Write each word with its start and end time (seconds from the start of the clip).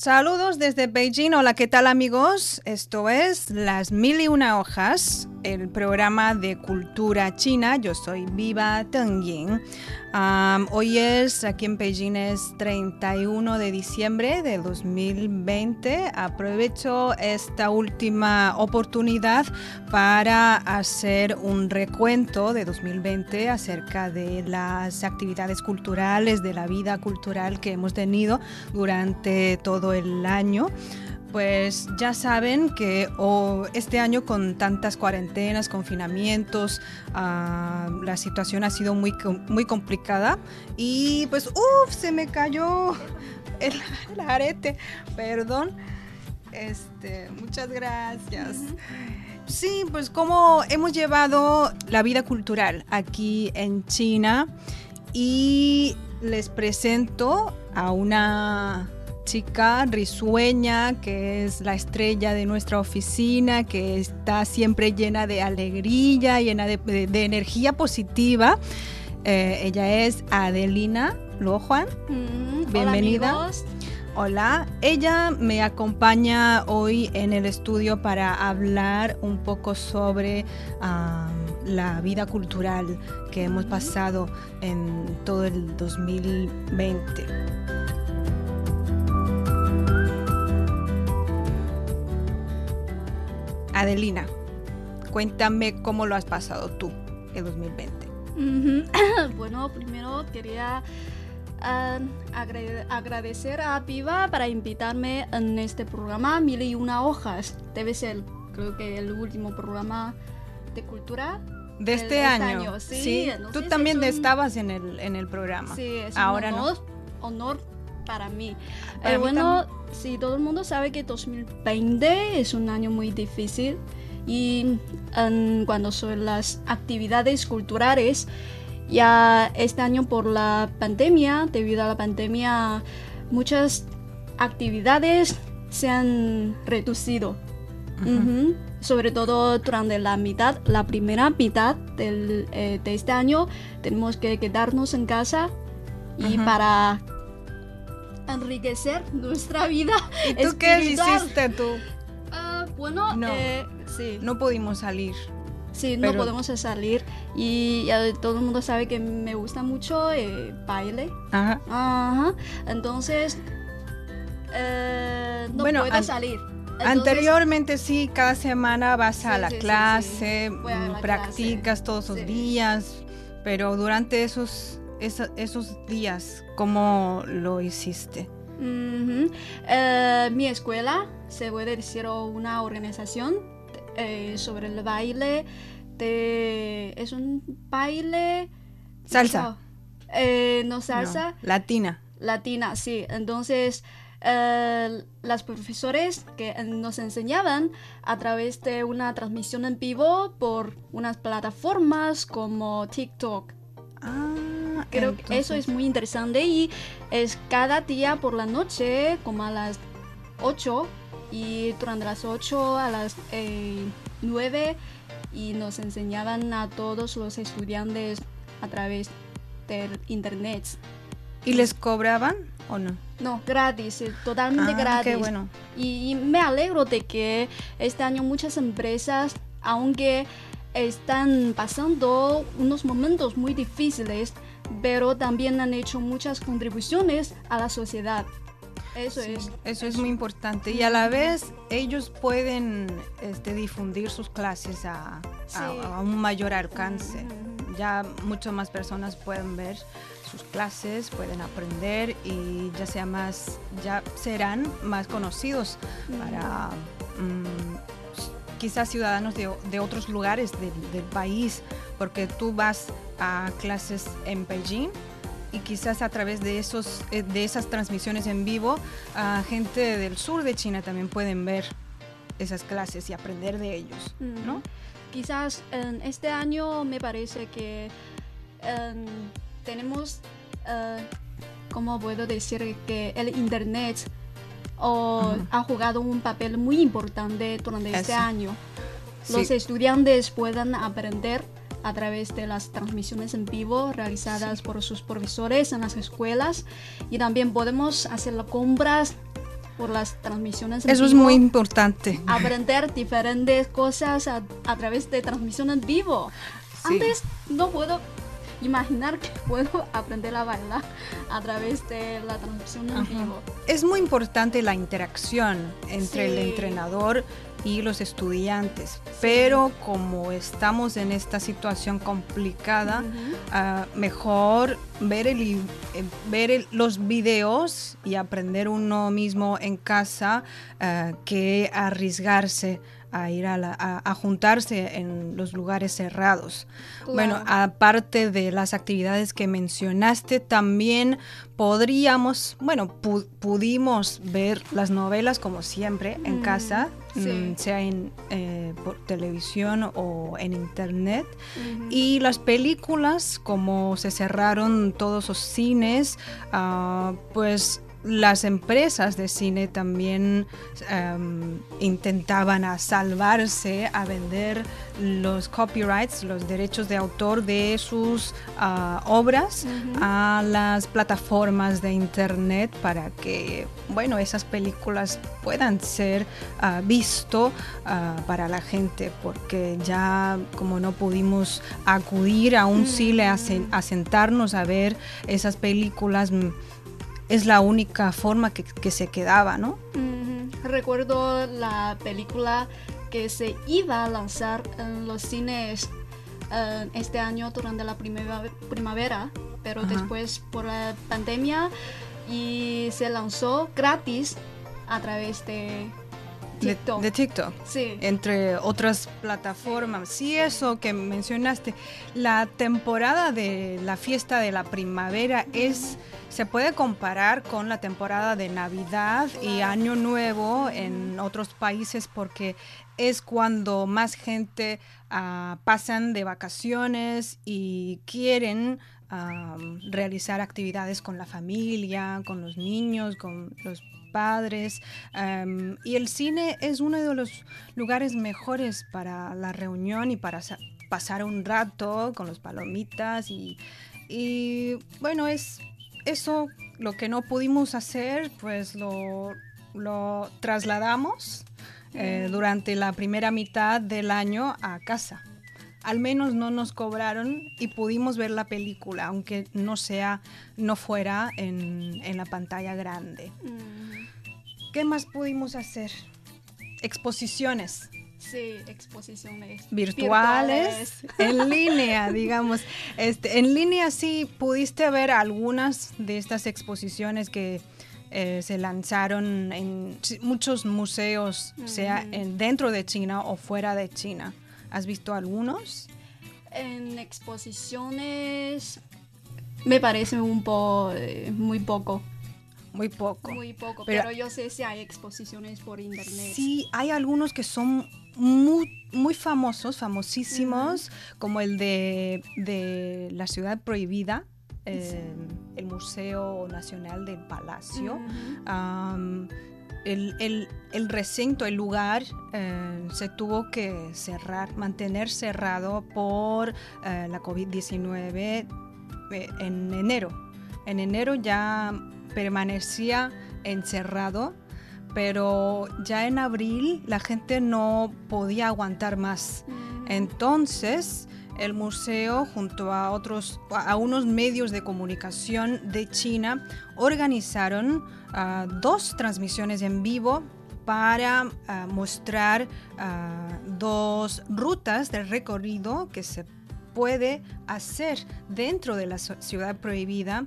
Saludos 0.00 0.60
desde 0.60 0.86
Beijing. 0.86 1.32
Hola, 1.32 1.54
¿qué 1.54 1.66
tal 1.66 1.88
amigos? 1.88 2.62
Esto 2.64 3.08
es 3.08 3.50
Las 3.50 3.90
Mil 3.90 4.20
y 4.20 4.28
Una 4.28 4.60
Hojas, 4.60 5.28
el 5.42 5.68
programa 5.68 6.36
de 6.36 6.56
cultura 6.56 7.34
china. 7.34 7.78
Yo 7.78 7.96
soy 7.96 8.24
Viva 8.26 8.84
Teng 8.92 9.22
Ying. 9.22 9.60
Hoy 10.70 10.98
es, 10.98 11.44
aquí 11.44 11.66
en 11.66 11.76
Beijing 11.76 12.16
es 12.16 12.54
31 12.58 13.58
de 13.58 13.70
diciembre 13.70 14.42
de 14.42 14.58
2020. 14.58 16.12
Aprovecho 16.14 17.14
esta 17.18 17.70
última 17.70 18.56
oportunidad 18.56 19.46
para 19.90 20.56
hacer 20.56 21.36
un 21.36 21.68
recuento 21.70 22.52
de 22.52 22.64
2020 22.64 23.48
acerca 23.50 24.10
de 24.10 24.42
las 24.46 25.04
actividades 25.04 25.62
culturales, 25.62 26.42
de 26.42 26.54
la 26.54 26.66
vida 26.66 26.98
cultural 26.98 27.60
que 27.60 27.72
hemos 27.72 27.94
tenido 27.94 28.40
durante 28.72 29.58
todo 29.62 29.92
el 29.92 30.24
año 30.26 30.68
pues 31.32 31.88
ya 31.98 32.14
saben 32.14 32.74
que 32.74 33.08
este 33.74 33.98
año 33.98 34.24
con 34.24 34.56
tantas 34.56 34.96
cuarentenas, 34.96 35.68
confinamientos, 35.68 36.80
ah, 37.14 37.88
la 38.02 38.16
situación 38.16 38.64
ha 38.64 38.70
sido 38.70 38.94
muy, 38.94 39.14
muy 39.48 39.64
complicada 39.64 40.38
y 40.76 41.26
pues, 41.28 41.48
uff, 41.48 41.94
se 41.94 42.12
me 42.12 42.26
cayó 42.26 42.92
el, 43.60 43.74
arete, 44.26 44.76
perdón. 45.16 45.76
Este, 46.52 47.28
muchas 47.40 47.68
gracias. 47.68 48.56
Sí, 49.46 49.84
pues 49.90 50.10
como 50.10 50.62
hemos 50.70 50.92
llevado 50.92 51.72
la 51.88 52.02
vida 52.02 52.22
cultural 52.22 52.84
aquí 52.90 53.50
en 53.54 53.84
China 53.84 54.46
y 55.12 55.96
les 56.22 56.48
presento 56.48 57.54
a 57.74 57.92
una 57.92 58.90
chica 59.28 59.84
risueña, 59.84 60.98
que 61.02 61.44
es 61.44 61.60
la 61.60 61.74
estrella 61.74 62.32
de 62.32 62.46
nuestra 62.46 62.80
oficina, 62.80 63.64
que 63.64 63.98
está 63.98 64.46
siempre 64.46 64.94
llena 64.94 65.26
de 65.26 65.42
alegría, 65.42 66.40
llena 66.40 66.66
de, 66.66 67.24
energía 67.24 67.74
positiva. 67.74 68.58
Eh, 69.24 69.60
ella 69.64 70.06
es 70.06 70.24
Adelina 70.30 71.14
Luojuan. 71.40 71.86
Mm, 72.08 72.72
Bienvenida. 72.72 73.36
Hola, 73.36 73.52
Hola, 74.16 74.66
ella 74.80 75.30
me 75.30 75.62
acompaña 75.62 76.64
hoy 76.66 77.10
en 77.12 77.34
el 77.34 77.44
estudio 77.44 78.00
para 78.00 78.48
hablar 78.48 79.18
un 79.20 79.36
poco 79.38 79.74
sobre 79.74 80.46
la 80.80 82.00
vida 82.02 82.24
cultural 82.24 82.98
que 83.30 83.44
hemos 83.44 83.66
pasado 83.66 84.26
en 84.62 85.04
todo 85.24 85.44
el 85.44 85.76
2020. 85.76 87.77
Adelina, 93.78 94.26
cuéntame 95.12 95.80
cómo 95.82 96.06
lo 96.06 96.16
has 96.16 96.24
pasado 96.24 96.68
tú 96.70 96.90
en 97.34 97.44
2020. 97.44 98.08
bueno, 99.36 99.68
primero 99.72 100.24
quería 100.32 100.82
ah, 101.60 101.98
agradecer 102.88 103.60
a 103.60 103.84
Piva 103.86 104.28
para 104.32 104.48
invitarme 104.48 105.28
en 105.32 105.58
este 105.60 105.84
programa 105.84 106.40
Mil 106.40 106.60
y 106.62 106.74
una 106.74 107.04
hojas. 107.04 107.56
Debe 107.74 107.94
ser, 107.94 108.24
creo 108.52 108.76
que 108.76 108.98
el 108.98 109.12
último 109.12 109.54
programa 109.54 110.14
de 110.74 110.82
cultura 110.82 111.40
de 111.78 111.94
este, 111.94 112.24
este 112.24 112.24
año. 112.24 112.80
Sí, 112.80 113.30
tú 113.52 113.62
también 113.62 114.02
estabas 114.02 114.56
en 114.56 114.72
el, 114.72 114.98
en 114.98 115.14
el 115.14 115.28
programa. 115.28 115.74
Sí, 115.76 115.98
es 115.98 116.16
Ahora 116.16 116.48
un 116.48 116.54
honor, 116.54 116.86
honor 117.20 117.77
para 118.08 118.30
mí. 118.30 118.56
Eh, 119.04 119.18
bueno, 119.18 119.66
sí, 119.92 120.16
todo 120.18 120.34
el 120.34 120.40
mundo 120.40 120.64
sabe 120.64 120.90
que 120.90 121.04
2020 121.04 122.40
es 122.40 122.54
un 122.54 122.70
año 122.70 122.90
muy 122.90 123.12
difícil 123.12 123.76
y 124.26 124.78
cuando 125.66 125.92
son 125.92 126.24
las 126.24 126.60
actividades 126.66 127.46
culturales, 127.46 128.26
ya 128.88 129.52
este 129.54 129.82
año 129.82 130.08
por 130.08 130.24
la 130.24 130.70
pandemia, 130.78 131.48
debido 131.52 131.84
a 131.84 131.88
la 131.88 131.96
pandemia, 131.96 132.82
muchas 133.30 133.84
actividades 134.38 135.36
se 135.68 135.88
han 135.88 136.56
reducido. 136.64 137.36
Sobre 138.80 139.10
todo 139.10 139.58
durante 139.58 139.98
la 139.98 140.16
mitad, 140.16 140.58
la 140.64 140.86
primera 140.86 141.30
mitad 141.30 141.74
del, 141.74 142.46
eh, 142.52 142.80
de 142.82 142.94
este 142.94 143.12
año, 143.12 143.48
tenemos 143.82 144.16
que 144.16 144.38
quedarnos 144.38 144.94
en 144.94 145.04
casa 145.04 145.50
y 146.16 146.38
para 146.38 147.00
enriquecer 148.34 149.02
nuestra 149.14 149.66
vida. 149.66 149.94
¿Y 150.28 150.34
tú 150.34 150.56
qué 150.58 150.80
hiciste 150.84 151.48
tú? 151.50 151.76
Ah, 152.32 152.66
bueno, 152.76 153.16
no, 153.16 153.28
eh, 153.30 153.66
sí. 153.96 154.18
No 154.20 154.38
pudimos 154.38 154.78
salir. 154.78 155.14
Sí, 155.72 155.96
no 155.96 156.12
podemos 156.12 156.46
salir 156.46 157.04
y 157.36 157.88
todo 158.20 158.38
el 158.38 158.44
mundo 158.44 158.62
sabe 158.62 158.88
que 158.88 158.98
me 158.98 159.34
gusta 159.34 159.62
mucho 159.62 160.12
eh, 160.12 160.52
baile. 160.66 161.08
Ajá. 161.30 161.60
Ajá. 161.70 162.34
Entonces, 162.66 163.38
eh, 164.52 165.48
no 165.52 165.62
bueno, 165.62 165.84
puedo 165.86 166.02
salir. 166.02 166.40
Anteriormente 166.80 167.78
sí, 167.78 168.10
cada 168.12 168.34
semana 168.34 168.96
vas 168.96 169.24
a, 169.24 169.38
la 169.38 169.48
clase, 169.48 170.50
practicas 171.00 171.82
todos 171.82 172.08
los 172.08 172.26
días, 172.26 173.02
pero 173.44 173.76
durante 173.76 174.22
esos 174.24 174.77
esos 175.00 175.86
días, 175.86 176.44
¿cómo 176.56 177.22
lo 177.26 177.60
hiciste? 177.60 178.28
Eh, 178.60 180.30
mi 180.32 180.46
escuela 180.46 181.06
se 181.28 181.50
puede 181.50 181.76
decir 181.76 182.06
una 182.06 182.62
organización 182.62 183.36
eh, 183.96 184.34
sobre 184.36 184.66
el 184.68 184.82
baile. 184.82 185.44
De, 185.96 186.94
es 186.96 187.12
un 187.12 187.42
baile. 187.68 188.48
Salsa. 189.04 189.56
Eh, 190.12 190.62
no, 190.66 190.80
salsa. 190.80 191.34
latina. 191.42 192.00
Latina, 192.18 192.76
sí. 192.76 193.06
Entonces, 193.08 193.84
las 194.20 195.42
profesores 195.44 196.26
que 196.36 196.54
nos 196.64 196.98
enseñaban 196.98 197.70
a 198.02 198.18
través 198.18 198.60
de 198.62 198.82
una 198.82 199.14
transmisión 199.14 199.64
en 199.64 199.78
vivo 199.78 200.34
por 200.38 200.76
unas 200.92 201.16
plataformas 201.16 202.26
como 202.26 202.88
TikTok. 202.88 203.52
Ah. 204.02 204.27
Creo 204.90 205.16
que 205.16 205.38
eso 205.38 205.54
es 205.54 205.68
muy 205.68 205.84
interesante 205.84 206.44
y 206.44 206.70
es 207.10 207.38
cada 207.50 207.82
día 207.82 208.16
por 208.16 208.34
la 208.34 208.46
noche, 208.46 209.18
como 209.22 209.44
a 209.44 209.50
las 209.50 209.78
8 210.40 210.86
y 211.30 211.72
durante 211.78 212.04
las 212.04 212.24
8 212.24 212.78
a 212.78 212.90
las 212.90 213.16
9 214.22 214.70
eh, 214.70 214.76
y 215.32 215.52
nos 215.52 215.78
enseñaban 215.78 216.52
a 216.54 216.68
todos 216.70 217.16
los 217.16 217.38
estudiantes 217.38 218.20
a 218.62 218.68
través 218.68 219.10
del 219.66 220.00
internet. 220.08 220.64
¿Y 221.44 221.52
les 221.52 221.74
cobraban 221.74 222.36
o 222.68 222.78
no? 222.78 222.96
No, 223.20 223.40
gratis, 223.46 224.00
eh, 224.00 224.12
totalmente 224.24 224.72
ah, 224.72 224.78
gratis. 224.78 225.12
Qué 225.12 225.16
bueno. 225.16 225.48
y 225.76 226.14
me 226.14 226.40
alegro 226.40 226.84
de 226.84 227.02
que 227.02 227.48
este 227.78 228.02
año 228.02 228.22
muchas 228.22 228.56
empresas, 228.56 229.34
aunque 229.60 230.26
están 230.74 231.54
pasando 231.56 232.44
unos 232.58 232.84
momentos 232.84 233.36
muy 233.36 233.54
difíciles, 233.54 234.32
pero 234.82 235.16
también 235.16 235.60
han 235.60 235.74
hecho 235.74 236.00
muchas 236.00 236.40
contribuciones 236.40 237.34
a 237.48 237.58
la 237.58 237.68
sociedad. 237.68 238.26
Eso 238.94 239.20
es. 239.20 239.50
Eso 239.64 239.86
es 239.86 239.96
muy 239.96 240.08
importante. 240.08 240.72
Y 240.72 240.82
a 240.82 240.90
la 240.90 241.08
vez 241.08 241.52
ellos 241.70 242.10
pueden 242.10 242.88
este, 243.22 243.54
difundir 243.54 244.10
sus 244.10 244.28
clases 244.28 244.84
a, 244.84 245.20
un 246.00 246.16
mayor 246.16 246.52
alcance. 246.52 247.24
Ya 247.76 248.04
muchas 248.24 248.52
más 248.52 248.70
personas 248.70 249.14
pueden 249.14 249.56
ver 249.56 249.76
sus 250.28 250.42
clases, 250.42 251.10
pueden 251.10 251.40
aprender 251.40 252.16
y 252.24 252.72
ya 252.76 252.86
sea 252.86 253.06
más, 253.06 253.58
ya 253.84 254.02
serán 254.16 254.66
más 254.82 255.06
conocidos 255.06 255.78
para 256.18 256.70
mm, 257.18 258.58
quizás 258.58 258.88
ciudadanos 258.88 259.34
de, 259.34 259.80
otros 259.80 260.08
lugares 260.08 260.52
del 260.92 261.04
país, 261.04 261.62
porque 261.98 262.26
tú 262.26 262.52
vas 262.52 262.88
a 263.18 263.50
clases 263.60 264.06
en 264.24 264.46
Beijing 264.46 264.90
y 265.52 265.60
quizás 265.60 266.02
a 266.02 266.08
través 266.08 266.40
de, 266.40 266.58
esos, 266.58 267.02
eh, 267.10 267.22
de 267.22 267.44
esas 267.44 267.68
transmisiones 267.68 268.26
en 268.26 268.44
vivo, 268.44 268.76
a 269.14 269.42
gente 269.48 269.96
del 269.96 270.16
sur 270.16 270.42
de 270.42 270.54
China 270.54 270.82
también 270.82 271.08
pueden 271.08 271.44
ver 271.44 271.64
esas 272.38 272.62
clases 272.62 273.08
y 273.10 273.12
aprender 273.12 273.58
de 273.58 273.74
ellos, 273.74 274.14
¿no? 274.20 274.62
Quizás 275.12 275.62
en 275.72 276.02
este 276.02 276.28
año 276.28 276.84
me 276.84 277.00
parece 277.00 277.46
que 277.46 277.88
em, 278.60 279.06
tenemos, 279.64 280.20
uh, 280.66 281.00
¿cómo 281.72 281.98
puedo 281.98 282.26
decir? 282.26 282.76
Que 282.86 283.12
el 283.16 283.36
Internet 283.36 283.98
ha 284.80 285.64
jugado 285.66 286.00
un 286.00 286.20
papel 286.20 286.56
muy 286.56 286.80
importante 286.80 287.58
durante 287.58 287.92
este 287.92 288.12
año. 288.12 288.54
Los 289.30 289.50
estudiantes 289.50 290.30
puedan 290.30 290.74
aprender 290.74 291.44
a 291.82 291.94
través 291.94 292.34
de 292.34 292.46
las 292.46 292.70
transmisiones 292.70 293.34
en 293.34 293.44
vivo 293.44 293.92
realizadas 293.92 294.62
por 294.62 294.82
sus 294.82 295.02
profesores 295.02 295.72
en 295.72 295.80
las 295.80 295.96
escuelas 295.96 296.64
y 297.10 297.18
también 297.18 297.52
podemos 297.52 298.06
hacer 298.06 298.34
las 298.34 298.46
compras 298.46 299.14
por 299.76 299.90
las 299.90 300.20
transmisiones. 300.20 300.84
Eso 300.84 301.04
es 301.04 301.14
muy 301.14 301.34
importante. 301.34 302.20
Aprender 302.26 302.92
diferentes 302.92 303.68
cosas 303.68 304.26
a, 304.26 304.42
través 304.76 305.10
de 305.10 305.22
transmisiones 305.22 305.76
en 305.76 305.86
vivo. 305.86 306.30
Antes 306.84 307.22
no 307.48 307.70
puedo 307.70 308.00
imaginar 308.60 309.18
que 309.18 309.28
puedo 309.46 309.86
aprender 309.92 310.34
a 310.34 310.44
bailar 310.44 310.82
a 311.30 311.40
través 311.40 311.88
de 311.88 312.20
la 312.26 312.36
transmisión 312.38 312.90
en 312.90 313.06
vivo. 313.06 313.40
Es 313.66 313.84
muy 313.84 314.00
importante 314.00 314.62
la 314.62 314.74
interacción 314.74 315.72
entre 315.88 316.26
el 316.26 316.38
entrenador 316.38 317.24
y 317.64 317.82
los 317.82 318.00
estudiantes, 318.00 319.00
pero 319.20 319.72
como 319.84 320.32
estamos 320.32 320.96
en 320.96 321.12
esta 321.12 321.40
situación 321.40 321.98
complicada, 321.98 323.04
ah, 323.52 323.86
mejor 323.94 324.78
ver, 325.00 325.26
el, 325.26 325.42
eh, 325.94 326.04
ver 326.30 326.66
los 326.70 327.06
videos 327.06 327.98
y 328.04 328.14
aprender 328.14 328.68
uno 328.68 329.10
mismo 329.10 329.58
en 329.60 329.76
casa 329.76 330.44
ah, 330.80 331.12
que 331.24 331.70
arriesgarse 331.72 332.80
a 333.10 333.30
ir 333.30 333.46
a, 333.46 333.56
a, 334.04 334.14
juntarse 334.14 334.98
en 334.98 335.36
los 335.36 335.52
lugares 335.52 335.92
cerrados. 335.92 336.66
Bueno, 337.06 337.42
aparte 337.46 338.30
de 338.30 338.52
las 338.52 338.74
actividades 338.74 339.32
que 339.32 339.46
mencionaste, 339.46 340.40
también 340.40 341.18
podríamos, 341.56 342.56
bueno, 342.60 342.88
pudimos 343.40 344.20
ver 344.24 344.62
las 344.72 344.90
novelas 344.90 345.38
como 345.38 345.62
siempre 345.62 346.18
en 346.24 346.42
casa, 346.42 346.88
mm, 347.18 347.56
sea 347.56 347.80
en 347.80 348.12
eh, 348.30 348.74
por 348.84 348.96
televisión 349.06 349.90
o 349.94 350.36
en 350.38 350.52
internet. 350.52 351.26
Y 351.90 352.20
las 352.20 352.38
películas, 352.38 353.38
como 353.38 353.96
se 353.96 354.10
cerraron 354.10 354.92
todos 354.92 355.28
los 355.28 355.38
cines, 355.38 356.18
uh, 356.52 357.14
pues 357.32 357.82
las 358.04 358.44
empresas 358.44 359.16
de 359.16 359.28
cine 359.28 359.66
también 359.68 360.46
em, 360.88 361.58
intentaban 361.80 362.64
a 362.64 362.78
salvarse, 362.78 363.90
a 363.92 364.04
vender 364.04 364.64
los 365.00 365.48
copyrights, 365.48 366.24
los 366.24 366.48
derechos 366.48 366.88
de 366.88 366.96
autor 366.96 367.44
de 367.44 367.76
sus 367.78 368.34
ah, 368.58 369.02
obras 369.06 369.66
a 370.00 370.42
las 370.44 370.86
plataformas 370.86 371.82
de 371.82 371.92
internet 371.92 372.74
para 372.82 373.10
que, 373.10 373.66
bueno, 373.88 374.18
esas 374.18 374.44
películas 374.44 375.18
puedan 375.42 375.80
ser 375.80 376.26
uh, 376.62 376.84
visto 376.84 377.52
ah, 377.84 378.16
para 378.26 378.48
la 378.48 378.60
gente, 378.60 379.12
porque 379.22 379.78
ya 379.84 380.38
como 380.56 380.80
no 380.80 380.92
pudimos 380.92 381.62
acudir 381.84 382.56
a 382.56 382.66
un 382.66 382.86
cine 382.86 383.28
a, 383.28 383.36
a 383.70 383.82
sentarnos 383.82 384.54
a 384.54 384.64
ver 384.64 384.96
esas 385.26 385.56
películas, 385.56 386.32
es 387.28 387.46
la 387.46 387.60
única 387.60 388.12
forma 388.12 388.50
que, 388.50 388.90
se 388.90 389.08
quedaba, 389.08 389.58
¿no? 389.58 389.78
Recuerdo 390.64 391.46
la 391.46 391.96
película 392.02 392.68
que 393.10 393.28
se 393.28 393.56
iba 393.66 394.04
a 394.04 394.08
lanzar 394.08 394.62
en 394.78 395.06
los 395.06 395.22
cines 395.22 395.88
eh, 396.52 396.88
este 396.94 397.18
año 397.18 397.50
durante 397.50 397.84
la 397.84 397.96
primavera, 397.96 399.30
pero 399.62 399.82
después 399.82 400.42
por 400.50 400.64
la 400.64 400.94
pandemia 401.08 401.70
y 402.30 402.88
se 402.92 403.08
lanzó 403.08 403.70
gratis 403.74 404.36
a 404.88 405.00
través 405.00 405.44
de 405.46 405.90
TikTok. 406.58 407.02
De, 407.02 407.10
TikTok. 407.10 407.54
Sí. 407.64 407.98
Entre 408.00 408.56
otras 408.56 409.08
plataformas. 409.22 410.08
Sí, 410.08 410.36
eso 410.36 410.78
que 410.80 410.92
mencionaste. 410.92 411.74
La 412.14 412.46
temporada 412.46 413.32
de 413.32 413.80
la 413.82 413.96
fiesta 413.96 414.40
de 414.40 414.52
la 414.52 414.64
primavera 414.64 415.46
es 415.52 415.98
se 416.28 416.46
puede 416.46 416.74
comparar 416.74 417.42
con 417.42 417.68
la 417.68 417.80
temporada 417.80 418.36
de 418.36 418.48
Navidad 418.48 419.28
y 419.42 419.60
Año 419.60 419.96
Nuevo 419.96 420.68
en 420.68 421.18
otros 421.20 421.48
países 421.54 422.06
porque 422.06 422.54
es 422.98 423.22
cuando 423.22 423.86
más 423.86 424.14
gente 424.14 424.78
uh, 425.10 425.56
pasan 425.64 426.12
de 426.12 426.24
vacaciones 426.24 427.38
y 427.44 428.00
quieren 428.04 428.78
realizar 429.90 430.42
actividades 430.42 431.00
con 431.00 431.16
la 431.16 431.24
familia, 431.24 432.20
con 432.26 432.42
los 432.42 432.58
niños, 432.58 433.16
con 433.16 433.54
los 433.64 433.82
padres. 434.12 434.80
y 435.84 435.96
el 435.96 436.08
cine 436.08 436.56
es 436.60 436.80
uno 436.80 436.98
de 436.98 437.14
los 437.14 437.44
lugares 437.74 438.14
mejores 438.14 438.84
para 438.92 439.34
la 439.34 439.52
reunión 439.52 440.10
y 440.10 440.16
para 440.16 440.40
pasar 440.88 441.22
un 441.24 441.44
rato 441.44 442.12
con 442.14 442.26
los 442.26 442.38
palomitas 442.38 443.30
y, 443.30 443.58
y 444.08 444.78
bueno, 445.00 445.26
es 445.28 445.60
eso, 446.04 446.48
lo 446.78 446.92
que 446.92 447.08
no 447.08 447.22
pudimos 447.22 447.74
hacer, 447.74 448.30
pues 448.40 448.74
lo, 448.74 449.34
trasladamos 450.40 451.44
eh, 451.94 452.28
durante 452.30 452.74
la 452.76 452.92
primera 452.92 453.30
mitad 453.30 453.80
del 453.80 454.10
año 454.10 454.56
a 454.62 454.78
casa. 454.80 455.22
Al 455.82 456.00
menos 456.00 456.34
no 456.34 456.50
nos 456.50 456.72
cobraron 456.72 457.42
y 457.58 457.68
pudimos 457.68 458.16
ver 458.16 458.30
la 458.30 458.46
película, 458.46 459.06
aunque 459.06 459.46
no 459.52 459.76
sea, 459.76 460.20
no 460.56 460.76
fuera 460.76 461.30
en, 461.36 462.16
la 462.16 462.24
pantalla 462.24 462.74
grande. 462.74 463.30
Mm. 463.42 464.72
¿Qué 464.72 464.84
más 464.84 465.06
pudimos 465.06 465.54
hacer? 465.54 465.90
Exposiciones. 466.82 467.90
Sí, 468.18 468.56
exposiciones 468.66 469.66
virtuales, 469.70 471.06
en 471.18 471.48
línea, 471.48 472.12
digamos. 472.12 472.60
Este, 472.96 473.38
en 473.38 473.54
línea 473.54 473.90
sí 473.92 474.28
pudiste 474.38 474.90
ver 474.90 475.12
algunas 475.12 475.92
de 475.98 476.18
estas 476.18 476.46
exposiciones 476.46 477.30
que 477.30 477.60
eh, 478.10 478.40
se 478.42 478.58
lanzaron 478.58 479.52
en 479.52 479.98
muchos 480.22 480.64
museos, 480.66 481.54
sea 481.66 482.06
en, 482.10 482.38
dentro 482.38 482.70
de 482.70 482.84
China 482.84 483.20
o 483.20 483.36
fuera 483.36 483.74
de 483.74 483.88
China. 483.88 484.34
¿Has 484.70 484.86
visto 484.86 485.14
algunos? 485.14 485.88
En 486.50 486.98
exposiciones 486.98 488.80
me 489.64 489.80
parece 489.80 490.20
un 490.20 490.42
poco, 490.42 490.92
eh, 490.94 491.32
muy 491.36 491.58
poco. 491.58 492.02
Muy 492.72 492.88
poco. 492.88 493.32
Muy 493.32 493.54
poco, 493.54 493.84
pero, 493.84 494.12
yo 494.12 494.30
sé 494.30 494.50
si 494.50 494.62
hay 494.62 494.80
exposiciones 494.80 495.60
por 495.60 495.80
internet. 495.80 496.32
Sí, 496.34 496.66
hay 496.72 496.90
algunos 496.90 497.32
que 497.32 497.42
son 497.42 497.88
muy, 498.14 498.86
muy 498.92 499.14
famosos, 499.14 499.78
famosísimos, 499.78 500.92
como 501.18 501.40
el 501.40 501.58
de, 501.58 502.22
de, 502.36 503.08
la 503.12 503.26
ciudad 503.26 503.58
prohibida, 503.60 504.24
eh, 504.64 505.02
el 505.56 505.66
Museo 505.66 506.46
Nacional 506.48 507.04
del 507.04 507.18
Palacio. 507.26 507.98
El, 509.92 510.14
el, 510.18 510.48
el, 510.72 510.88
recinto, 510.88 511.46
el 511.46 511.54
lugar, 511.54 512.02
eh, 512.32 512.88
se 512.92 513.08
tuvo 513.08 513.50
que 513.50 513.90
cerrar, 513.92 514.56
mantener 514.56 515.08
cerrado 515.08 515.82
por 515.94 516.50
eh, 516.84 517.06
la 517.08 517.20
COVID-19 517.20 518.46
en 519.40 519.74
enero. 519.74 520.10
En 520.66 520.80
enero 520.80 521.14
ya 521.14 521.72
permanecía 522.14 523.10
encerrado 523.44 524.34
pero 524.94 525.66
ya 525.84 526.06
en 526.06 526.18
abril 526.18 526.82
la 526.86 526.98
gente 526.98 527.40
no 527.40 527.92
podía 528.08 528.48
aguantar 528.48 528.96
más. 528.96 529.44
Mm. 529.46 529.92
Entonces, 529.92 531.08
el 531.38 531.54
museo 531.54 532.26
junto 532.26 532.72
a 532.72 532.90
otros 532.90 533.40
a 533.50 533.76
unos 533.76 534.06
medios 534.06 534.50
de 534.50 534.62
comunicación 534.62 535.70
de 535.70 535.88
China 535.88 536.46
organizaron 536.76 537.84
ah, 538.12 538.46
dos 538.60 538.96
transmisiones 538.96 539.62
en 539.62 539.82
vivo 539.82 540.22
para 540.64 541.30
ah, 541.46 541.66
mostrar 541.70 542.48
ah, 542.78 543.28
dos 543.46 544.22
rutas 544.28 544.90
de 544.90 545.04
recorrido 545.04 545.88
que 545.88 546.02
se 546.02 546.24
puede 546.74 547.22
hacer 547.46 547.98
dentro 548.28 548.76
de 548.76 548.86
la 548.86 548.98
ciudad 548.98 549.56
prohibida 549.56 550.26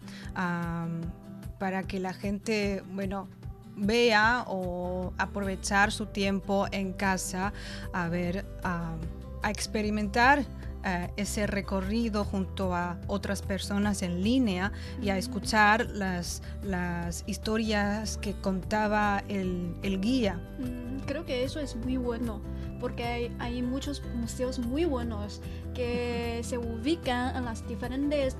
para 1.59 1.83
que 1.83 1.99
la 1.99 2.11
gente, 2.11 2.83
bueno, 2.91 3.29
vea 3.77 4.45
o 4.47 5.13
aprovechar 5.17 5.91
su 5.91 6.07
tiempo 6.07 6.67
en 6.71 6.93
casa 6.93 7.53
a 7.93 8.09
ver, 8.09 8.45
a, 8.63 8.95
experimentar 9.49 10.45
eh, 10.85 11.09
ese 11.17 11.47
recorrido 11.47 12.23
junto 12.23 12.75
a 12.75 12.99
otras 13.07 13.41
personas 13.41 14.01
en 14.01 14.23
línea 14.23 14.71
y 15.01 15.09
a 15.09 15.17
escuchar 15.17 15.87
las, 15.91 16.41
las 16.63 17.23
historias 17.27 18.17
que 18.17 18.33
contaba 18.33 19.23
el, 19.27 19.75
el 19.83 20.01
guía. 20.01 20.39
Mm, 20.59 21.05
creo 21.05 21.25
que 21.25 21.43
eso 21.43 21.59
es 21.59 21.75
muy 21.75 21.97
bueno 21.97 22.41
porque 22.79 23.03
hay, 23.03 23.35
hay, 23.37 23.61
muchos 23.61 24.01
museos 24.15 24.57
muy 24.57 24.85
buenos 24.85 25.39
que 25.75 26.41
se 26.43 26.57
ubican 26.57 27.35
en 27.35 27.45
las 27.45 27.67
diferentes 27.67 28.35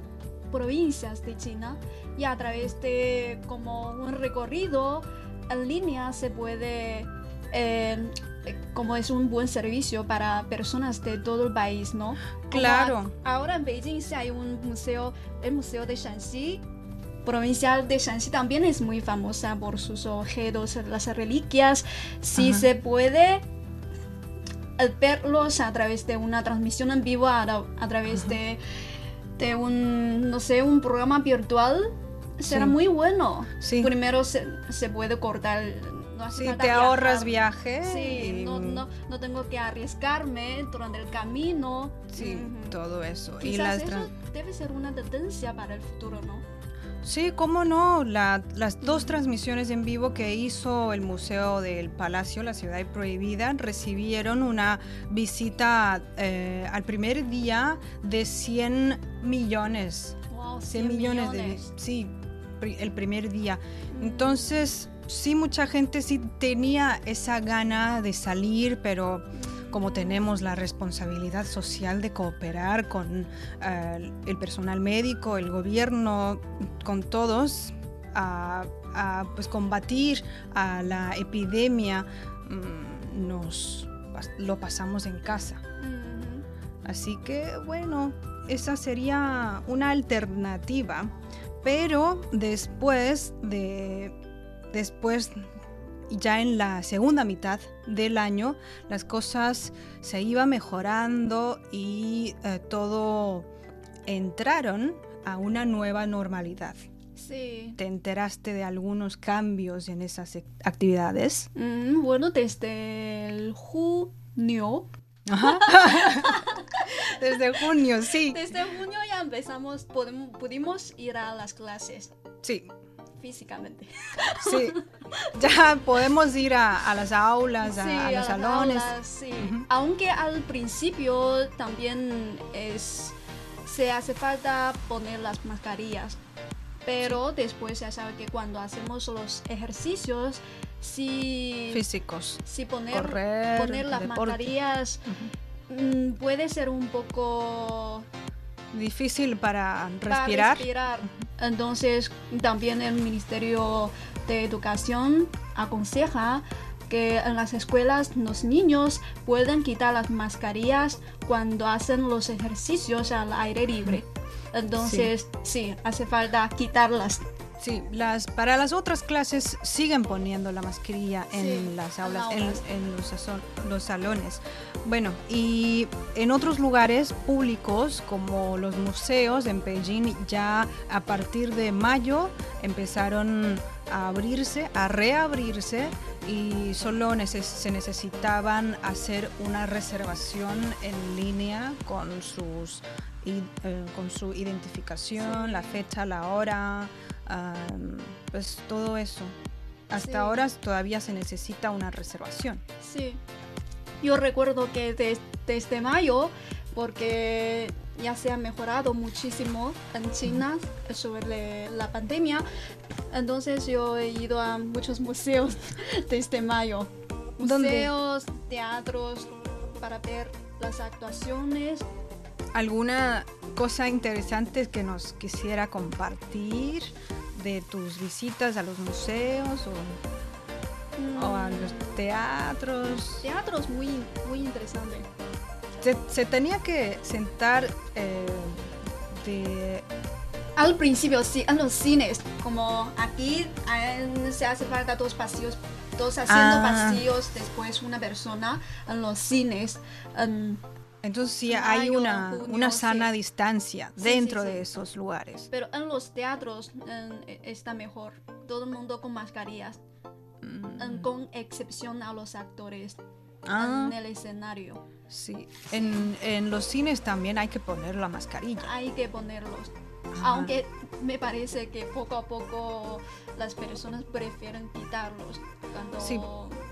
provincias 0.51 1.23
de 1.23 1.37
China 1.37 1.77
y 2.17 2.23
a 2.23 2.35
través 2.35 2.79
de 2.81 3.39
como 3.47 3.91
un 3.91 4.13
recorrido 4.13 5.01
en 5.49 5.67
línea 5.67 6.13
se 6.13 6.29
puede, 6.29 7.05
eh, 7.53 8.09
como 8.73 8.95
es 8.95 9.09
un 9.09 9.29
buen 9.29 9.47
servicio 9.47 10.05
para 10.05 10.45
personas 10.49 11.03
de 11.03 11.17
todo 11.17 11.47
el 11.47 11.53
país, 11.53 11.93
¿no? 11.93 12.15
claro. 12.49 13.11
ahora 13.23 13.55
en 13.55 13.65
Beijing 13.65 14.01
sí 14.01 14.13
hay 14.13 14.29
un 14.29 14.59
museo, 14.61 15.13
el 15.43 15.53
Museo 15.53 15.85
de 15.85 15.95
Shanxi, 15.95 16.59
provincial 17.25 17.87
de 17.87 17.97
Shanxi 17.97 18.29
también 18.29 18.65
es 18.65 18.81
muy 18.81 19.01
famosa 19.01 19.55
por 19.55 19.79
sus 19.79 20.05
objetos, 20.05 20.75
las 20.87 21.05
reliquias. 21.15 21.85
Si 22.21 22.53
se 22.53 22.75
puede 22.75 23.41
verlos 24.99 25.59
a 25.59 25.71
través 25.71 26.07
de 26.07 26.17
una 26.17 26.43
transmisión 26.43 26.91
en 26.91 27.03
vivo, 27.03 27.27
a, 27.27 27.63
través 27.87 28.27
de, 28.27 28.57
de, 29.37 29.55
un, 29.55 30.29
no 30.29 30.39
sé, 30.39 30.63
un 30.63 30.81
programa 30.81 31.19
virtual, 31.19 31.91
será 32.39 32.65
muy 32.65 32.87
bueno. 32.87 33.45
Primero 33.83 34.23
se, 34.23 34.47
se 34.69 34.89
puede 34.89 35.19
cortar 35.19 35.61
si 36.29 36.47
te 36.53 36.69
ahorras 36.69 37.23
viajes. 37.23 37.87
Sí, 37.93 38.43
no, 38.45 38.59
no, 38.59 38.87
no, 39.09 39.19
tengo 39.19 39.47
que 39.49 39.57
arriesgarme 39.57 40.65
durante 40.71 40.99
el 40.99 41.09
camino. 41.09 41.91
Sí, 42.11 42.37
todo 42.69 43.03
eso. 43.03 43.39
y 43.41 43.57
las 43.57 43.81
eso 43.81 44.09
debe 44.33 44.53
ser 44.53 44.71
una 44.71 44.93
tendencia 44.93 45.53
para 45.53 45.75
el 45.75 45.81
futuro, 45.81 46.21
¿no? 46.21 46.39
Sí, 47.03 47.31
cómo 47.35 47.65
no. 47.65 48.03
las 48.03 48.81
dos 48.81 49.05
transmisiones 49.05 49.71
en 49.71 49.83
vivo 49.83 50.13
que 50.13 50.35
hizo 50.35 50.93
el 50.93 51.01
Museo 51.01 51.59
del 51.59 51.89
Palacio, 51.89 52.43
la 52.43 52.53
Ciudad 52.53 52.85
Prohibida, 52.93 53.53
recibieron 53.53 54.43
una 54.43 54.79
visita 55.09 56.01
eh, 56.17 56.67
al 56.71 56.83
primer 56.83 57.27
día 57.29 57.79
de 58.03 58.25
100 58.25 58.99
millones. 59.23 60.15
Wow, 60.35 60.61
100, 60.61 60.87
millones, 60.87 61.31
de... 61.31 61.59
Sí, 61.75 62.07
el 62.61 62.91
primer 62.91 63.31
día. 63.31 63.59
Mm. 63.99 64.03
Entonces, 64.03 64.90
sí, 65.11 65.35
mucha 65.35 65.67
gente 65.67 66.01
sí 66.01 66.19
tenía 66.39 67.01
esa 67.05 67.39
gana 67.39 68.01
de 68.01 68.13
salir, 68.13 68.79
pero 68.81 69.23
como 69.69 69.93
tenemos 69.93 70.41
la 70.41 70.55
responsabilidad 70.55 71.45
social 71.45 72.01
de 72.01 72.11
cooperar 72.11 72.87
con 72.87 73.25
eh, 73.61 74.11
el 74.25 74.37
personal 74.37 74.79
médico, 74.79 75.37
el 75.37 75.49
gobierno, 75.49 76.39
con 76.83 77.03
todos, 77.03 77.73
a, 78.13 78.65
pues 79.35 79.47
combatir 79.47 80.23
a 80.53 80.83
la 80.83 81.15
epidemia, 81.15 82.05
mm, 82.49 83.27
nos 83.27 83.87
lo 84.37 84.59
pasamos 84.59 85.05
en 85.05 85.19
casa. 85.19 85.61
Así 86.83 87.17
que 87.23 87.47
bueno, 87.65 88.11
esa 88.49 88.75
sería 88.75 89.63
una 89.67 89.91
alternativa, 89.91 91.09
pero 91.63 92.19
después 92.33 93.33
de 93.43 94.20
después 94.73 95.31
ya 96.11 96.41
en 96.41 96.57
la 96.57 96.83
segunda 96.83 97.23
mitad 97.23 97.59
del 97.87 98.17
año 98.17 98.55
las 98.89 99.05
cosas 99.05 99.73
se 100.01 100.21
iban 100.21 100.49
mejorando 100.49 101.59
y 101.71 102.35
eh, 102.43 102.59
todo 102.69 103.45
entraron 104.05 104.93
a 105.25 105.37
una 105.37 105.65
nueva 105.65 106.05
normalidad. 106.07 106.75
Sí. 107.15 107.73
¿Te 107.77 107.85
enteraste 107.85 108.53
de 108.53 108.63
algunos 108.63 109.15
cambios 109.15 109.87
en 109.89 110.01
esas 110.01 110.37
actividades? 110.63 111.49
Mm, 111.53 112.01
bueno, 112.01 112.31
desde 112.31 113.29
el 113.29 113.53
junio. 113.53 114.89
desde 117.21 117.53
junio, 117.59 118.01
sí. 118.01 118.33
Desde 118.33 118.63
junio 118.63 118.97
ya 119.07 119.21
empezamos, 119.21 119.85
pudimos 119.85 120.95
ir 120.97 121.15
a 121.15 121.35
las 121.35 121.53
clases. 121.53 122.11
Sí 122.41 122.67
físicamente. 123.21 123.87
Sí, 124.49 124.71
ya 125.39 125.77
podemos 125.85 126.35
ir 126.35 126.53
a, 126.53 126.93
las 126.95 127.11
aulas, 127.11 127.77
a, 127.77 128.11
los 128.11 128.25
salones. 128.25 128.81
sí. 129.03 129.31
Aunque 129.69 130.09
al 130.09 130.41
principio 130.41 131.47
también 131.57 132.37
es, 132.53 133.13
se 133.65 133.91
hace 133.91 134.13
falta 134.13 134.73
poner 134.87 135.19
las 135.19 135.45
mascarillas. 135.45 136.17
Pero 136.85 137.31
después 137.31 137.79
ya 137.79 137.91
sabe 137.91 138.15
que 138.15 138.25
cuando 138.27 138.59
hacemos 138.59 139.07
los 139.07 139.43
ejercicios, 139.49 140.41
si 140.79 141.69
físicos, 141.73 142.39
si 142.43 142.65
poner, 142.65 143.03
poner 143.59 143.85
las 143.85 144.07
mascarillas 144.07 144.99
mm, 145.69 146.13
puede 146.13 146.49
ser 146.49 146.69
un 146.69 146.87
poco 146.87 148.03
difícil 148.73 149.37
para 149.37 149.89
respirar. 149.99 150.57
Entonces, 151.41 152.11
también 152.41 152.81
el 152.81 152.95
Ministerio 152.95 153.89
de 154.27 154.45
Educación 154.45 155.27
aconseja 155.55 156.43
que 156.89 157.17
en 157.17 157.35
las 157.35 157.53
escuelas 157.53 158.15
los 158.17 158.43
niños 158.43 159.01
pueden 159.25 159.63
quitar 159.63 159.93
las 159.93 160.09
mascarillas 160.09 160.99
cuando 161.27 161.65
hacen 161.65 162.09
los 162.09 162.29
ejercicios 162.29 163.11
al 163.11 163.31
aire 163.33 163.65
libre. 163.65 164.03
Entonces, 164.53 165.27
sí 165.43 165.75
hace 165.83 166.05
falta 166.05 166.49
quitarlas 166.49 167.21
Sí, 167.61 167.83
las, 167.91 168.25
para 168.25 168.57
las 168.57 168.73
otras 168.73 169.03
clases 169.03 169.55
siguen 169.61 170.01
poniendo 170.01 170.51
la 170.51 170.63
mascarilla 170.63 171.27
en 171.31 171.75
las 171.75 171.99
aulas, 171.99 172.25
en, 172.31 172.47
los, 172.47 173.13
los, 173.69 173.83
salones. 173.83 174.41
Bueno, 174.87 175.11
y 175.29 175.87
en 176.15 176.31
otros 176.31 176.57
lugares 176.57 177.13
públicos 177.13 178.01
como 178.09 178.57
los 178.57 178.75
museos 178.77 179.45
en 179.45 179.63
Beijing 179.63 180.15
ya 180.27 180.67
a 180.89 181.01
partir 181.01 181.53
de 181.53 181.71
mayo 181.71 182.31
empezaron 182.63 183.59
a 183.91 184.07
abrirse, 184.07 184.71
a 184.73 184.87
reabrirse 184.87 185.87
y 186.27 186.73
solo 186.73 187.13
se 187.27 187.71
necesitaban 187.71 188.75
hacer 188.81 189.29
una 189.45 189.67
reservación 189.67 190.57
en 190.81 191.15
línea 191.15 191.73
con 191.87 192.23
sus 192.23 192.81
eh, 193.27 193.85
con 193.95 194.09
su 194.09 194.33
identificación, 194.33 195.51
la 195.51 195.61
fecha, 195.61 196.07
la 196.07 196.29
hora, 196.29 196.87
pues 198.31 198.57
todo 198.67 198.97
eso. 198.97 199.23
Hasta 199.89 200.21
ahora 200.21 200.47
todavía 200.49 201.01
se 201.01 201.13
necesita 201.13 201.69
una 201.71 201.91
reservación. 201.91 202.59
Sí. 202.81 203.13
Yo 204.01 204.17
recuerdo 204.17 204.71
que 204.71 205.19
desde 205.45 205.81
mayo, 205.81 206.29
porque 206.73 207.67
ya 208.01 208.15
se 208.15 208.31
ha 208.31 208.37
mejorado 208.37 208.93
muchísimo 208.93 209.73
en 209.93 210.09
China 210.11 210.57
sobre 210.93 211.69
la 211.71 211.91
pandemia, 211.91 212.43
entonces 213.13 213.67
yo 213.67 213.97
he 213.97 214.09
ido 214.09 214.39
a 214.39 214.57
muchos 214.57 214.99
museos 214.99 215.57
desde 216.09 216.41
mayo. 216.41 216.87
Museos, 217.37 218.25
teatros, 218.49 219.27
para 219.79 219.99
ver 219.99 220.31
las 220.61 220.79
actuaciones. 220.79 221.79
¿Alguna 222.53 223.25
cosa 223.55 223.87
interesante 223.87 224.69
que 224.69 224.83
nos 224.83 225.13
quisiera 225.13 225.67
compartir? 225.67 226.83
De 227.43 227.61
tus 227.61 227.99
visitas 227.99 228.57
a 228.57 228.63
los 228.63 228.77
museos 228.79 229.61
o, 231.21 231.25
a 231.25 231.49
mm. 231.49 231.61
los 231.61 231.95
teatros? 231.95 233.19
Teatros 233.21 233.69
muy, 233.69 233.89
muy 234.27 234.39
interesante. 234.39 234.97
Se, 236.09 236.25
tenía 236.25 236.59
que 236.59 236.99
sentar 237.01 237.67
eh, 237.95 238.25
de... 239.25 239.83
Al 240.55 240.75
principio, 240.75 241.23
sí, 241.23 241.43
en 241.47 241.57
los 241.57 241.73
cines, 241.73 242.19
como 242.43 242.91
aquí 242.97 243.47
se 244.31 244.45
hace 244.45 244.65
falta 244.65 244.95
dos 244.95 245.13
pasillos, 245.13 245.57
dos 245.97 246.17
haciendo 246.17 246.57
ah. 246.57 246.61
pasillos, 246.61 247.33
después 247.33 247.81
una 247.81 247.99
persona 247.99 248.61
en 248.87 249.01
los 249.01 249.17
cines. 249.17 249.79
Entonces 251.03 251.35
sí 251.35 251.53
hay 251.53 251.89
una, 251.89 252.37
una 252.47 252.71
sana 252.71 253.11
distancia 253.11 253.91
dentro 253.95 254.43
de 254.43 254.61
esos 254.61 254.95
lugares. 254.95 255.47
Pero 255.49 255.67
en 255.73 255.87
los 255.87 256.13
teatros 256.13 256.71
e, 257.27 257.39
está 257.43 257.73
mejor. 257.73 258.13
Todo 258.47 258.65
el 258.65 258.69
mundo 258.69 259.01
con 259.01 259.13
mascarillas. 259.13 259.79
Mm. 260.41 261.01
con 261.01 261.29
excepción 261.33 262.01
a 262.01 262.13
los 262.13 262.33
actores 262.33 262.97
ah. 263.47 263.87
en 263.87 263.93
el 263.93 264.07
escenario. 264.07 264.87
Sí. 265.07 265.47
En, 265.71 266.17
en, 266.23 266.49
los 266.49 266.65
cines 266.65 267.01
también 267.01 267.37
hay 267.37 267.47
que 267.47 267.59
poner 267.59 267.95
la 267.95 268.07
mascarilla. 268.07 268.61
Hay 268.67 268.89
que 268.91 269.07
ponerlos. 269.07 269.71
Aunque 270.23 270.65
me 271.03 271.19
parece 271.19 271.69
que 271.69 271.85
poco 271.85 272.15
a 272.15 272.25
poco 272.25 272.99
las 273.37 273.55
personas 273.55 274.03
prefieren 274.03 274.69
quitarlos. 274.69 275.39
sí, 275.99 276.19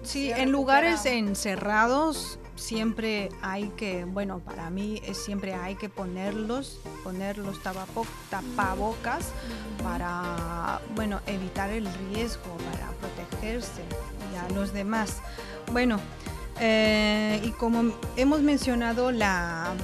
sí 0.04 0.32
en 0.32 0.52
lugares 0.52 1.06
encerrados 1.06 2.40
siempre 2.60 3.30
hay 3.42 3.70
que, 3.70 4.06
bueno, 4.06 4.40
para 4.40 4.70
mí 4.70 5.02
es 5.06 5.18
siempre 5.18 5.54
hay 5.54 5.76
que 5.76 5.90
ponerlos, 5.90 6.80
poner 7.04 7.38
los 7.38 7.60
tapabocas 7.64 9.32
para, 9.84 10.82
bueno, 10.96 11.22
evitar 11.26 11.70
el 11.70 11.88
riesgo, 12.10 12.58
para 12.72 12.92
protegerse 12.92 13.82
y 14.34 14.38
a 14.38 14.50
los 14.54 14.74
demás. 14.74 15.18
Bueno, 15.72 16.00
eh, 16.60 17.40
y 17.44 17.52
como 17.52 17.94
hemos 18.18 18.42
mencionado, 18.42 19.12
la, 19.12 19.76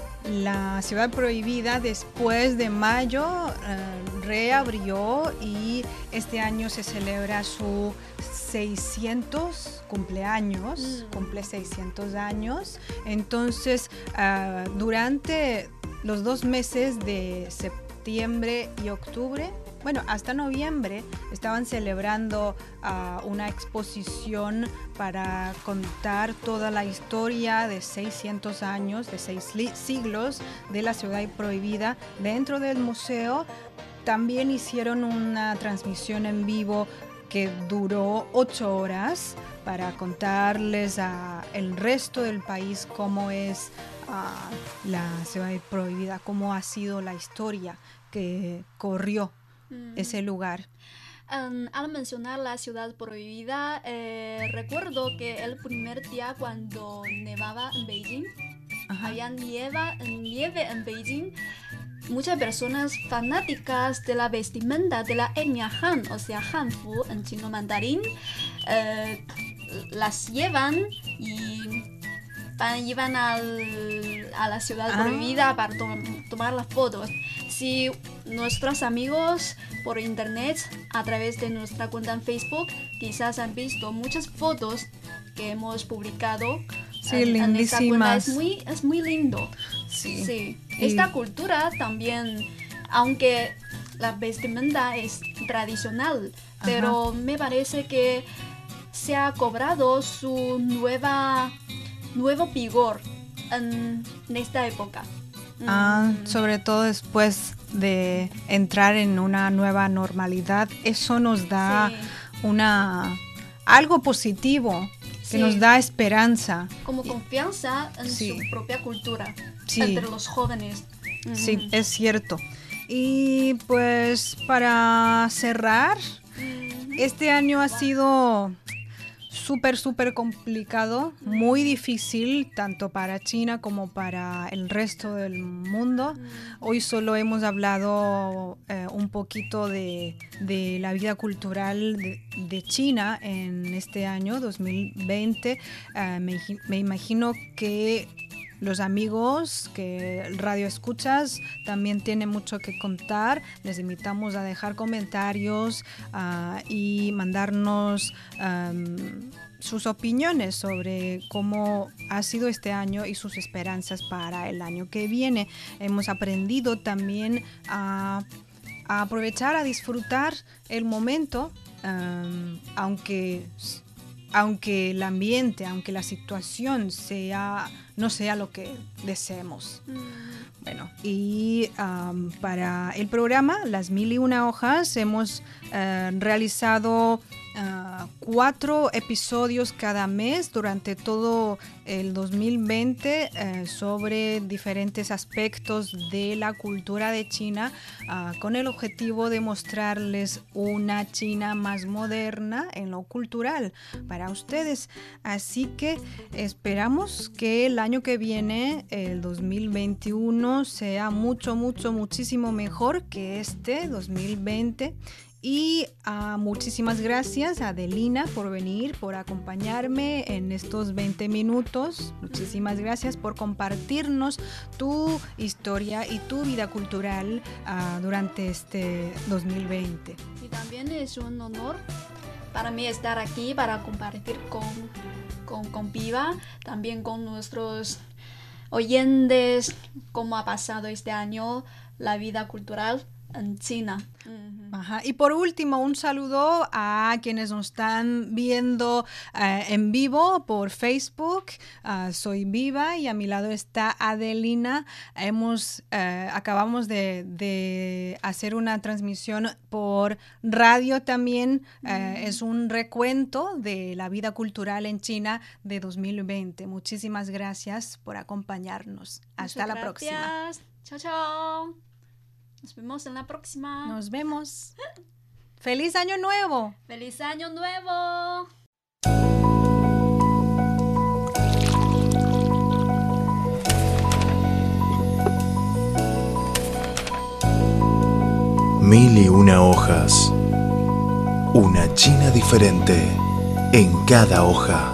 ciudad 0.81 1.09
prohibida 1.09 1.79
después 1.79 2.57
de 2.57 2.69
mayo 2.69 3.25
eh, 3.67 3.77
reabrió 4.25 5.31
y 5.41 5.83
este 6.11 6.39
año 6.39 6.69
se 6.69 6.83
celebra 6.83 7.43
su 7.43 7.93
600 8.33 9.83
cumpleaños, 9.87 11.05
mm. 11.09 11.13
cumple 11.13 11.43
600 11.43 12.15
años. 12.15 12.79
Entonces, 13.05 13.89
ah, 14.15 14.63
durante 14.77 15.69
los 16.03 16.23
dos 16.23 16.43
meses 16.45 16.99
de 16.99 17.47
septiembre 17.49 18.69
y 18.83 18.89
octubre, 18.89 19.51
bueno, 19.85 20.01
hasta 20.07 20.33
noviembre 20.33 21.03
estaban 21.31 21.67
celebrando 21.67 22.55
ah, 22.81 23.21
una 23.23 23.47
exposición 23.47 24.65
para 24.97 25.53
contar 25.63 26.33
toda 26.33 26.71
la 26.71 26.85
historia 26.85 27.67
de 27.67 27.81
600 27.81 28.63
años, 28.63 29.11
de 29.11 29.19
seis 29.19 29.53
siglos 29.75 30.41
de 30.71 30.81
la 30.81 30.95
ciudad 30.95 31.23
prohibida 31.37 31.97
dentro 32.17 32.59
del 32.59 32.79
museo. 32.79 33.45
También 34.05 34.51
hicieron 34.51 35.03
una 35.03 35.55
transmisión 35.55 36.27
en 36.27 36.45
vivo 36.45 36.87
que 37.27 37.49
duró 37.67 38.27
ocho 38.33 38.77
horas 38.77 39.35
para 39.65 39.91
contarles 39.97 40.99
al 40.99 41.75
resto 41.75 42.21
del 42.21 42.39
país 42.41 42.87
cómo 42.95 43.31
es 43.31 43.71
ah, 44.07 44.49
la 44.83 45.09
ciudad 45.25 45.51
prohibida, 45.71 46.19
cómo 46.19 46.53
ha 46.53 46.61
sido 46.61 47.01
la 47.01 47.15
historia 47.15 47.79
que 48.11 48.63
corrió 48.77 49.31
mm. 49.71 49.97
ese 49.97 50.21
lugar. 50.21 50.69
al 51.27 51.91
mencionar 51.91 52.37
la 52.37 52.59
ciudad 52.59 52.93
prohibida, 52.93 53.81
eh, 53.85 54.49
recuerdo 54.51 55.17
que 55.17 55.43
el 55.43 55.57
primer 55.57 56.07
día 56.11 56.35
cuando 56.37 57.01
nevaba 57.09 57.71
en 57.73 57.87
Beijing, 57.87 58.25
había 58.87 59.29
nieve, 59.29 59.97
nieve 60.07 60.61
en 60.61 60.85
Beijing, 60.85 61.33
muchas 62.09 62.37
personas 62.37 62.93
fanáticas 63.09 64.03
de 64.03 64.15
la 64.15 64.29
vestimenta 64.29 65.03
de 65.03 65.15
la 65.15 65.31
etnia 65.35 65.71
Han, 65.81 66.09
o 66.11 66.19
sea, 66.19 66.39
Hanfu 66.39 67.03
en 67.09 67.23
chino 67.23 67.49
mandarín, 67.49 68.01
eh, 68.67 69.25
las 69.91 70.29
llevan 70.31 70.85
y 71.19 71.83
van, 72.57 72.85
llevan 72.85 73.15
al, 73.15 74.31
a 74.37 74.49
la 74.49 74.59
ciudad 74.59 74.89
ah. 74.93 75.03
prohibida 75.03 75.55
para 75.55 75.75
tomar 76.29 76.53
las 76.53 76.67
fotos. 76.67 77.09
Si 77.49 77.91
nuestros 78.25 78.83
amigos 78.83 79.55
por 79.83 79.99
internet, 79.99 80.57
a 80.93 81.03
través 81.03 81.39
de 81.39 81.49
nuestra 81.49 81.89
cuenta 81.89 82.13
en 82.13 82.21
Facebook, 82.21 82.67
quizás 82.99 83.39
han 83.39 83.55
visto 83.55 83.91
muchas 83.91 84.27
fotos 84.27 84.87
que 85.35 85.51
hemos 85.51 85.83
publicado. 85.83 86.59
Sí, 87.01 87.25
lindísimas. 87.25 88.27
Es 88.27 88.33
muy, 88.33 88.63
es 88.65 88.83
muy 88.83 89.01
lindo. 89.01 89.49
Sí. 89.95 90.57
Esta 90.79 91.11
cultura 91.11 91.69
también, 91.77 92.45
aunque 92.89 93.55
la 93.97 94.11
vestimenta 94.13 94.97
es 94.97 95.21
tradicional, 95.47 96.31
pero 96.63 97.13
me 97.13 97.37
parece 97.37 97.85
que 97.85 98.25
se 98.91 99.15
ha 99.15 99.33
cobrado 99.33 100.01
su 100.01 100.59
nueva 100.59 101.51
nuevo 102.15 102.47
vigor 102.47 103.01
en, 103.51 104.03
esta 104.33 104.67
época. 104.67 105.03
Ah, 105.67 106.11
mm. 106.11 106.27
sobre 106.27 106.59
todo 106.59 106.83
después 106.83 107.53
de 107.71 108.29
entrar 108.47 108.95
en 108.95 109.19
una 109.19 109.49
nueva 109.49 109.87
normalidad, 109.89 110.69
eso 110.83 111.19
nos 111.19 111.47
da 111.49 111.91
una 112.43 113.15
algo 113.65 114.01
positivo 114.01 114.87
que 115.35 115.41
nos 115.41 115.59
da 115.59 115.77
esperanza. 115.77 116.67
Como 116.83 117.03
confianza 117.03 117.91
en 117.99 118.11
su 118.11 118.37
propia 118.49 118.81
cultura 118.81 119.35
entre 119.75 120.03
los 120.03 120.27
jóvenes. 120.27 120.83
Sí, 121.33 121.67
es 121.71 121.87
cierto. 121.87 122.37
Y 122.87 123.55
pues 123.67 124.37
para 124.47 125.27
cerrar, 125.31 125.97
este 126.97 127.31
año 127.31 127.61
ha 127.61 127.67
sido 127.67 128.51
súper, 129.45 129.77
súper 129.77 130.15
complicado, 130.15 131.13
muy 131.21 131.61
difícil, 131.63 132.49
tanto 132.55 132.89
para 132.89 133.19
China 133.19 133.61
como 133.61 133.87
para 133.87 134.47
el 134.49 134.69
resto 134.69 135.13
del 135.13 135.43
mundo. 135.43 136.15
Hoy 136.59 136.81
solo 136.81 137.15
hemos 137.15 137.43
hablado 137.43 138.57
eh, 138.67 138.87
un 138.91 139.09
poquito 139.09 139.67
de, 139.67 140.17
de, 140.41 140.79
la 140.79 140.93
vida 140.93 141.13
cultural 141.13 141.95
de, 141.95 142.61
China 142.63 143.19
en 143.21 143.75
este 143.75 144.07
año 144.07 144.39
2020. 144.39 145.51
Eh, 145.51 146.19
me, 146.19 146.39
me 146.67 146.79
imagino 146.79 147.33
que 147.55 148.07
los 148.59 148.79
amigos 148.79 149.69
que 149.73 150.23
radio 150.37 150.67
escuchas 150.67 151.39
también 151.65 152.01
tienen 152.01 152.29
mucho 152.29 152.59
que 152.59 152.77
contar. 152.79 153.41
Les 153.63 153.79
invitamos 153.79 154.35
a 154.35 154.43
dejar 154.43 154.75
comentarios 154.75 155.83
ah, 156.13 156.61
y 156.67 157.11
mandarnos 157.13 158.13
sus 159.59 159.87
opiniones 159.87 160.55
sobre 160.55 161.21
cómo 161.29 161.89
ha 162.09 162.23
sido 162.23 162.47
este 162.47 162.71
año 162.71 163.05
y 163.05 163.15
sus 163.15 163.37
esperanzas 163.37 164.03
para 164.03 164.49
el 164.49 164.61
año 164.61 164.89
que 164.89 165.07
viene. 165.07 165.47
Hemos 165.79 166.07
aprendido 166.07 166.77
también 166.77 167.43
a, 167.67 168.23
aprovechar, 168.87 169.55
a 169.55 169.63
disfrutar 169.63 170.33
el 170.69 170.85
momento, 170.85 171.51
aunque 172.75 173.47
aunque 174.35 174.91
el 174.91 175.01
ambiente, 175.01 175.65
aunque 175.65 175.93
la 175.93 176.03
situación 176.03 176.91
sea, 176.91 177.71
no 177.95 178.09
sea 178.09 178.35
lo 178.35 178.51
que 178.51 178.69
deseemos. 179.05 179.81
Mm. 179.87 180.63
Bueno, 180.63 180.91
y 181.03 181.69
para 182.41 182.91
el 182.97 183.07
programa 183.07 183.55
Las 183.63 183.91
Mil 183.91 184.11
y 184.11 184.17
Una 184.17 184.45
Hojas 184.49 184.97
hemos 184.97 185.41
eh, 185.71 186.11
realizado 186.19 187.21
Ah, 187.57 188.07
cuatro 188.19 188.89
episodios 188.91 189.71
cada 189.71 190.07
mes 190.07 190.51
durante 190.51 190.97
todo 190.97 191.57
el 191.85 192.13
2020 192.13 193.29
eh, 193.33 193.65
sobre 193.65 194.41
diferentes 194.41 195.09
aspectos 195.09 196.09
de 196.11 196.35
la 196.35 196.51
cultura 196.51 197.11
de 197.11 197.29
China 197.29 197.71
ah, 198.09 198.33
con 198.41 198.57
el 198.57 198.67
objetivo 198.67 199.29
de 199.29 199.39
mostrarles 199.39 200.41
una 200.53 201.09
China 201.09 201.55
más 201.55 201.85
moderna 201.85 202.67
en 202.73 202.91
lo 202.91 203.03
cultural 203.03 203.71
para 204.09 204.29
ustedes. 204.29 204.89
Así 205.23 205.67
que 205.77 205.97
esperamos 206.33 207.29
que 207.29 207.65
el 207.67 207.79
año 207.79 208.03
que 208.03 208.17
viene, 208.17 208.85
el 208.89 209.21
2021, 209.21 210.65
sea 210.65 211.09
mucho, 211.09 211.55
mucho, 211.55 211.93
muchísimo 211.93 212.51
mejor 212.51 213.03
que 213.03 213.39
este 213.39 213.87
2020 213.87 214.93
y 215.45 215.85
ah, 216.05 216.37
muchísimas 216.39 217.01
gracias 217.01 217.61
a 217.61 217.67
Adelina 217.67 218.25
por 218.33 218.49
venir, 218.49 218.95
por 218.99 219.13
acompañarme 219.13 220.25
en 220.25 220.51
estos 220.51 220.95
20 220.95 221.29
minutos. 221.29 222.15
Muchísimas 222.19 222.79
gracias 222.79 223.15
por 223.15 223.35
compartirnos 223.35 224.39
tu 224.79 225.21
historia 225.37 226.11
y 226.11 226.17
tu 226.17 226.41
vida 226.41 226.67
cultural 226.67 227.43
ah, 227.67 227.99
durante 228.01 228.49
este 228.49 229.13
2020. 229.27 230.15
Y 230.43 230.47
también 230.47 230.91
es 230.91 231.15
un 231.19 231.39
honor 231.39 231.75
para 232.51 232.71
mí 232.71 232.87
estar 232.87 233.19
aquí 233.19 233.53
para 233.53 233.83
compartir 233.83 234.37
con, 234.49 234.63
con, 235.45 235.69
con 235.69 235.91
Viva, 235.91 236.33
también 236.63 237.03
con 237.03 237.23
nuestros 237.23 237.99
oyentes, 238.71 239.75
cómo 240.11 240.37
ha 240.37 240.43
pasado 240.43 240.87
este 240.87 241.11
año 241.11 241.65
la 241.99 242.17
vida 242.17 242.47
cultural 242.47 243.05
en 243.35 243.59
China. 243.59 243.99
Y 245.03 245.13
por 245.13 245.33
último, 245.33 245.79
un 245.79 245.95
saludo 245.95 246.67
a 246.71 247.17
quienes 247.21 247.51
nos 247.51 247.67
están 247.67 248.35
viendo 248.35 249.05
eh, 249.33 249.65
en 249.69 249.91
vivo 249.91 250.45
por 250.45 250.69
Facebook. 250.69 251.45
Ah, 251.83 252.11
soy 252.13 252.45
Viva 252.45 252.97
y 252.97 253.07
a 253.07 253.13
mi 253.13 253.27
lado 253.27 253.51
está 253.51 253.95
Adelina. 253.99 254.85
Hemos, 255.15 255.83
eh, 255.91 256.29
acabamos 256.31 256.87
de, 256.87 258.17
hacer 258.21 258.55
una 258.55 258.81
transmisión 258.81 259.49
por 259.69 260.17
radio 260.43 261.01
también. 261.01 261.65
Eh, 261.83 262.23
es 262.27 262.41
un 262.41 262.69
recuento 262.69 263.55
de 263.57 263.95
la 263.95 264.09
vida 264.09 264.31
cultural 264.31 264.85
en 264.85 264.99
China 264.99 265.41
de 265.63 265.79
2020. 265.79 266.67
Muchísimas 266.67 267.29
gracias 267.29 267.99
por 268.03 268.17
acompañarnos. 268.17 269.21
Hasta 269.37 269.67
la 269.67 269.79
próxima. 269.79 270.51
Chao, 270.83 270.99
chao. 270.99 271.94
Nos 272.65 272.73
vemos 272.73 273.05
en 273.05 273.13
la 273.13 273.27
próxima. 273.27 273.85
Nos 273.85 274.09
vemos. 274.09 274.73
¡Feliz 275.61 275.95
Año 275.95 276.17
Nuevo! 276.17 276.73
¡Feliz 276.87 277.21
Año 277.21 277.49
Nuevo! 277.49 278.47
Mil 288.81 289.15
y 289.15 289.29
una 289.29 289.61
hojas. 289.61 290.31
Una 291.53 291.93
China 291.93 292.31
diferente 292.31 293.15
en 293.73 294.05
cada 294.07 294.43
hoja. 294.43 294.91